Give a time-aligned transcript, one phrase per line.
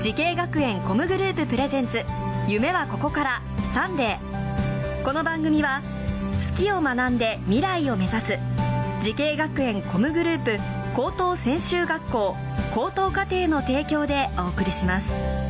[0.00, 2.06] 滋慶学園 COMグループプレゼンツ
[2.48, 3.42] 夢はここから
[3.74, 5.04] サンデー。
[5.04, 5.82] この番組は
[6.50, 8.38] 好きを学んで未来を目指す
[9.02, 10.58] 滋慶学園 COMグループ
[10.96, 12.34] 高等専修学校
[12.74, 15.49] 高等課程の提供でお送りします。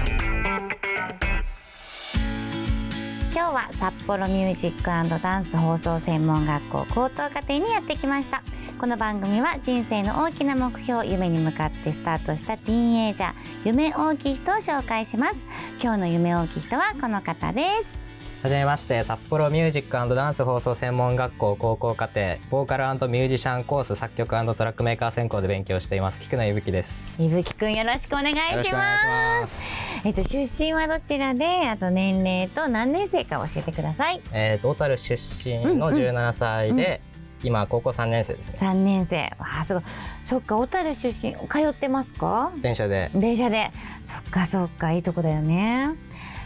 [3.33, 4.83] 今日は札幌ミュージック
[5.21, 8.43] ダンス放送専門学校高等課程にやってきました。
[8.77, 15.45] この番組は人生の大きな目標夢に向かってスタートしたティーンエイジャー夢大きい人を紹介します。
[15.81, 17.99] 今日の夢大きい人はこの方です。
[18.43, 26.19] はじめまして札幌ミュージックダンス放送専門学校高校課程ボーカルミュージシャンコース作曲トラックメーカー専攻で勉強しています。
[26.19, 27.13] 菊野いぶきです。
[27.17, 29.70] いぶきくんよろしくお願いします
[30.03, 34.21] えっと出身はどちらであと年齢と何年生か教えてください。
[34.33, 37.01] えー、トータル出身の17歳で、
[37.43, 38.57] 今高校3年生ですね。
[38.59, 39.31] 3年生。
[39.37, 39.83] わあすごい。
[40.23, 42.51] そっか小樽出身通ってますか？
[42.61, 43.11] 電車で。
[43.13, 43.71] 電車で。
[44.03, 45.89] そっかそっかいいとこだよね。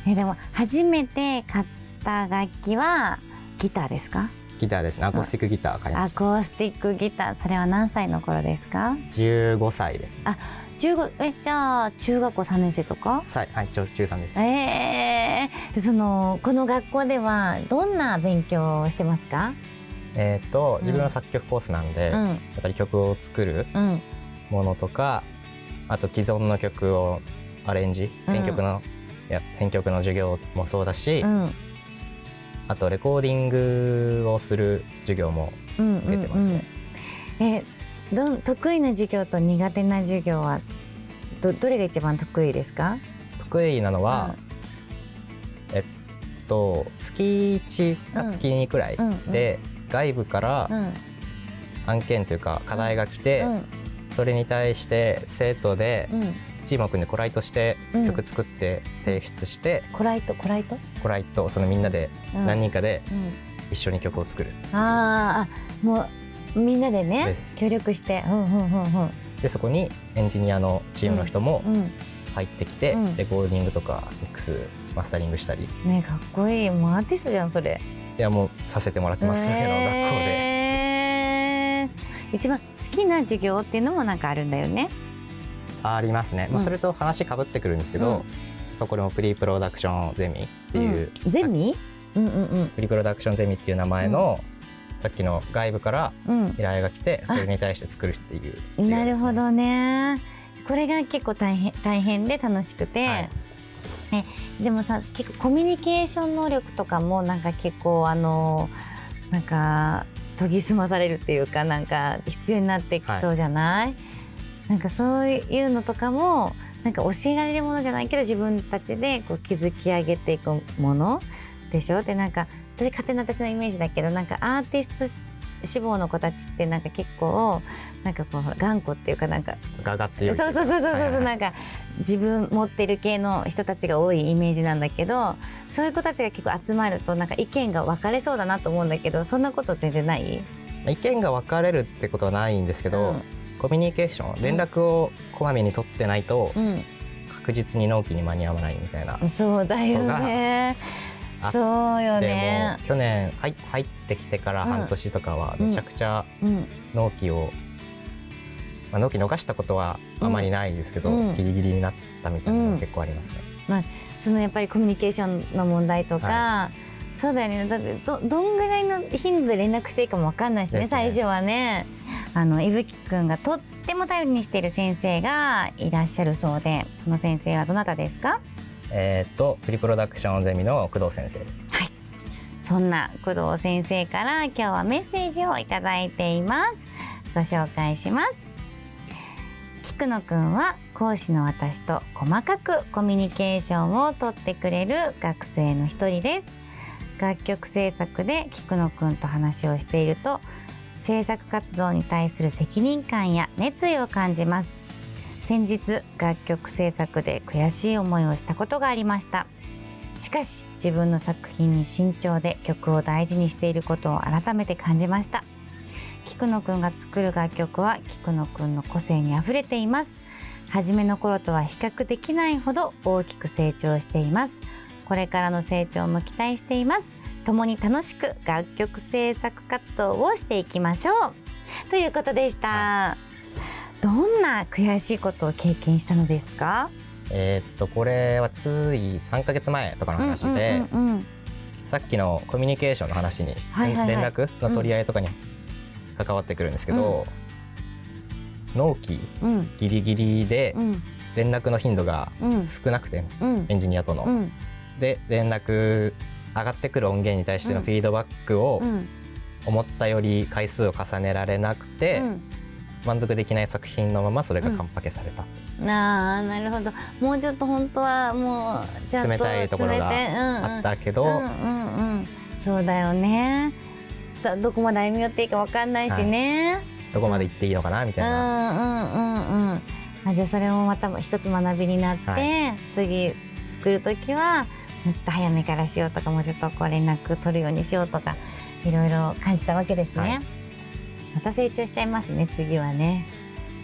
[0.07, 1.65] えでも初めて買っ
[2.03, 3.19] た楽器は
[3.57, 4.29] ギターですか？
[4.59, 4.99] ギターです。
[4.99, 6.19] ねアコースティックギター買いまアした。
[6.19, 7.41] コースティックギター。
[7.41, 10.37] それは何歳の頃ですか？15歳ですあ
[10.77, 13.23] 15えじゃあ中学校3年生とか？
[13.25, 14.39] 歳はい中中3です。
[14.39, 19.53] えー、でそのこの学校ではどんな勉強をしてますか？
[20.15, 22.27] えっ、と自分は作曲コースなんで、うん。
[22.27, 24.01] やっぱり曲を作るうん。
[24.49, 25.23] ものとか
[25.87, 27.21] あと既存の曲を
[27.65, 28.33] アレンジうん。
[28.33, 28.81] 編曲の、
[29.29, 31.51] いや編曲の授業もそうだし、うん。
[32.67, 36.63] あとレコーディングをする授業もうん受けてますね。
[37.39, 37.63] うんうんえ
[38.13, 40.61] どん得意な授業と苦手な授業は
[41.41, 42.97] どどれが一番得意ですか？
[43.39, 44.35] 得意なのは、
[45.73, 45.83] えっ
[46.47, 49.59] と月1か月2くらいうんで、
[49.89, 50.93] 外部からうん。
[51.87, 53.65] 案件というか課題が来て、うん。
[54.15, 56.33] それに対して生徒でうん。
[56.65, 58.05] チームを組んでコライトしてうん。
[58.07, 60.33] 曲作って提出して、コライト？
[60.33, 60.79] コライト？
[61.03, 62.45] コライトそのみんなでうん。
[62.47, 63.33] 何人かでうん。
[63.71, 66.07] 一緒に曲を作る、あーあも
[66.55, 68.23] うみんなでね協力して。
[68.27, 69.09] うんうんうんうん
[69.41, 71.91] でそこにエンジニアのチームの人もうん
[72.33, 73.15] 入ってきて、うん。
[73.15, 75.69] レコーディングとかミックスマスタリングしたり。
[75.85, 76.69] ねかっこいい。
[76.69, 77.79] もうアーティストじゃんそれ。
[78.17, 80.29] いやもうさせてもらってます、上の学校で。
[80.29, 84.89] えー一番好きな授業っていうのもなんかあるんだよね。
[85.83, 88.25] ありますね、まあ、うんそれと話かぶってくるんですけど、
[88.79, 91.31] これもプリプロダクションゼミっていう、うん。
[91.31, 91.75] ゼミ？
[92.15, 94.43] うんうんプリプロダクションゼミっていう名前の、
[95.01, 96.47] さっきの外部からうん。
[96.49, 100.19] 依頼が来てそれに対して作るっていうね、なるほどね。
[100.67, 103.29] これが結構大変大変で楽しくて、はい。
[104.11, 104.25] ね
[104.61, 108.69] でもさ結構コミュニケーション能力とかもなんか結構あの
[109.31, 110.05] なんか
[110.39, 113.95] 研ぎ澄まされるっていうかなんか必要になってきそうじゃない？
[114.69, 116.51] なんかそういうのとかも
[116.83, 121.21] なんか教えられるものじゃないけど自分たちでこう築き上げていくもの
[121.71, 122.01] でしょ？
[122.01, 125.05] でなんか私勝手な私のイメージだけどなんかアーティスト
[125.63, 127.61] 志望の子たちってなんか結構
[128.03, 131.53] なんかこう頑固っていうかなんか我が強いそうそうそうそうそう、はいはいなんか
[131.97, 135.35] 自分持ってる系の人たちが多いイメージなんだけど
[135.69, 140.43] そういう子たちが結構集まるとなんか意見が分かれそうだなと思うんだけどそんなこと全然ない？
[140.83, 143.15] まあ意見が分かれるってことはないんですけど、
[143.57, 146.83] コミュニケーション連絡をこまめに取ってないとうん、
[147.27, 150.75] 確実に納期に間に合わないみたいな、うん、そうだよね。
[150.79, 151.04] あ
[151.51, 156.65] そうよでねも去年入入ってきてから半年とかはめちゃくちゃうん。
[156.93, 157.49] 納期を、
[158.91, 161.35] まあ、納期逃したことはあまりないですけど、うん。
[161.35, 161.93] ギリギリになっ
[162.23, 163.29] たみたいなのが結構あります
[163.69, 163.83] ね。
[164.19, 166.69] そのやっぱりコミュニケーションの問題とか、は
[167.15, 167.67] そうだよね。
[167.67, 170.89] だってどどんぐらいの頻度で連絡していいかも分かんないしねですね。
[170.89, 171.85] 最初はね。
[172.33, 178.41] あのいぶきくんがとっても頼りにしている先生がいらっしゃるそうでその先生はどなたですか？
[178.91, 181.75] えーっとプリプロダクションゼミの工藤先生です。
[181.75, 181.89] はい。
[182.61, 186.87] そんな工藤先生から今日はメッセージをいただいています。
[187.33, 188.49] ご紹介します。
[189.83, 196.57] 菊野くんは講師の私と細かくコミュニケーションをとってくれる学生の一人です。
[197.19, 200.41] 楽曲制作で菊野くんと話をしていると
[201.01, 204.84] 制作活動に対する責任感や熱意を感じます。
[205.45, 209.45] 先日楽曲制作で悔しい思いをしたことがありました。
[210.17, 215.43] しかし自分の作品に慎重で曲を大事にしていることを改めて感じました。
[216.25, 220.17] 菊野くんが作る楽曲は菊野くんの個性にあふれています。
[220.71, 224.59] 初めの頃とは比較できないほど大きく成長しています。
[225.07, 227.13] これからの成長も期待しています。
[227.43, 231.89] 共に楽しく楽曲制作活動をしていきましょう。
[231.91, 233.15] ということでした、
[234.05, 236.91] どんな悔しいことを経験したのですか？
[237.31, 241.25] えーっとこれはつい3ヶ月前とかの話で、うんうんうん
[241.87, 243.97] さっきのコミュニケーションの話に、はいはい。
[243.99, 245.29] はい連絡の取り合いとかに
[246.17, 247.25] 関わってくるんですけど、
[248.75, 251.01] 納期うんギリギリでうん。
[251.35, 253.65] 連絡の頻度がうん少なくて、うん。
[253.69, 254.23] エンジニアとの。
[254.23, 254.51] うん。
[254.99, 256.13] で連絡
[256.55, 259.07] 上がってくる音源に対してのフィードバックをうん。
[259.67, 262.41] 思ったより回数を重ねられなくて、うん
[263.05, 266.91] 満足できない作品のままそれがカンパケされた、あーなるほど。
[267.19, 270.09] もうちょっと本当はもうちゃんと冷たいところが
[270.75, 272.27] あったけど、うんうんうん。
[272.63, 273.71] そうだよね。
[274.43, 278.73] どどこまで歩み寄っていいかわかんないしね、どこまで行っていいのかなみうんたいな、う。
[278.73, 279.81] んうんうん
[280.27, 283.33] あじゃあそれもまた一つ学びになって、は次
[283.77, 284.65] 作る時は
[285.03, 288.35] もうちょっと早めからしようとかもうちょっとこう連絡取るようにしようとか
[288.83, 290.39] いろいろ感じたわけですね、はい
[291.35, 293.27] また成長しちゃいますね次はね。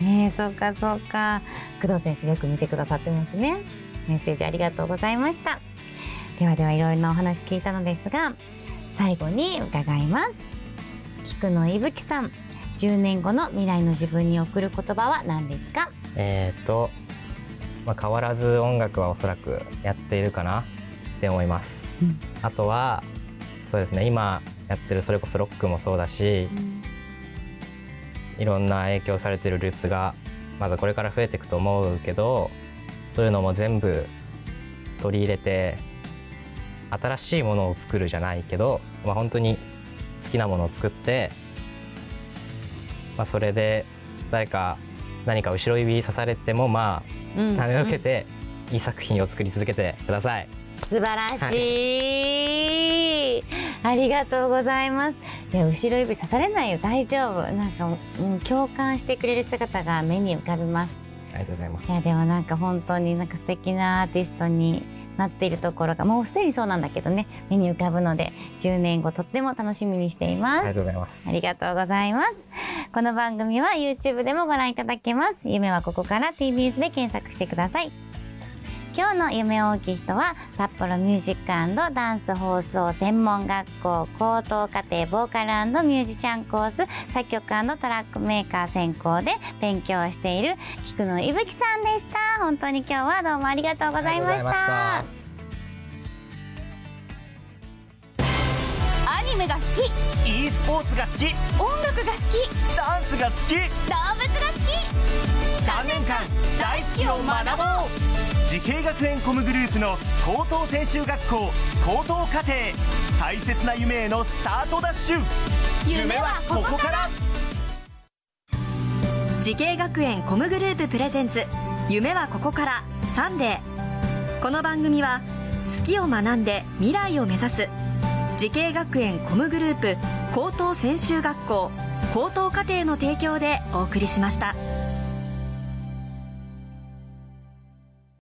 [0.02, 1.42] えー、そうかそうか。
[1.82, 3.62] 工藤先生よく見てくださってますね。
[4.08, 5.60] メッセージありがとうございました。
[6.40, 8.34] ではではいろいろなお話聞いたのですが
[8.96, 10.40] 最後に伺います。
[11.26, 12.32] 菊野いぶきさん
[12.78, 15.92] 10年後の未来の自分に送る言葉は何ですか？
[16.16, 16.90] えっ、と、
[17.86, 20.62] まあ、変わらず音楽はおそらくやっているかな。
[20.62, 20.64] っ
[21.22, 22.20] て思います、うん。
[22.42, 23.04] あとは
[23.70, 26.48] そうですね今やってるそれこそロックもそうだし
[28.42, 30.16] いろんな影響されてるルーツが
[30.60, 32.50] まだこれから増えていくと思うけど
[33.14, 34.08] そういうのも全部
[35.04, 35.78] 取り入れて
[36.90, 39.58] 新しいものを作るじゃないけど、まあ、本当に
[40.24, 41.32] 好きなものを作って、
[43.16, 43.86] まあ、それで
[44.32, 44.78] 誰か
[45.26, 47.04] 何か後ろ指さされてもま
[47.38, 48.26] うんあ種を受けて
[48.72, 50.48] いい作品を作り続けてください。
[50.88, 51.54] 素晴らし
[53.38, 53.44] い、
[53.84, 55.18] ありがとうございます
[55.54, 57.88] いや後ろ指刺されないよ大丈夫なんか、
[58.20, 61.02] うん、共感してくれる姿が目に浮かびます
[61.34, 61.92] ありがとうございます。
[61.92, 64.84] いやでもなんか本当になんか素敵なアーティストに
[65.18, 68.32] なっているところがもうすでにそうなんだけどね目に浮かぶので
[68.62, 71.30] 10年後とっても楽しみにしていますありがとうございます。
[71.30, 72.48] ありがとうございます。
[72.94, 75.48] この番組は YouTube でもご覧いただけます。
[75.48, 78.11] 夢はここから TBS で検索してください。
[78.94, 86.78] 今日の夢大きい人は札幌ミュージックダンス放送専門学校高等課程ボーカルミュージシャンコース
[87.14, 90.56] 作曲トラックメーカー専攻で勉強している
[90.86, 92.20] 菊野いぶきさんでした。
[92.44, 94.34] 本当に今日はどうもありがとうございました。
[94.34, 94.66] ありがとうございまし
[99.06, 99.90] たアニメが好き。
[100.30, 101.26] e スポーツが好き。
[101.58, 102.76] 音楽が好き。
[102.76, 103.54] ダンスが好き。
[103.56, 104.60] 動物が好
[105.38, 105.41] き。
[106.60, 111.52] 大好きを学ぼう滋慶学園 COMグループの高等専修学校
[111.86, 112.54] 高等課程
[113.18, 115.22] 大切な夢へのスタートダッシュ。
[115.88, 117.10] 夢はここから。
[119.42, 121.46] 滋慶学園 COMグループプレゼンツ。
[121.88, 122.84] 夢はここから。
[123.16, 124.42] サンデー。
[124.42, 125.22] この番組は
[125.78, 127.70] 好きを学んで未来を目指す。
[128.38, 129.96] 滋慶学園 COMグループ
[130.36, 131.72] 高等専修学校
[132.14, 134.56] 高等課程の提供でお送りしました。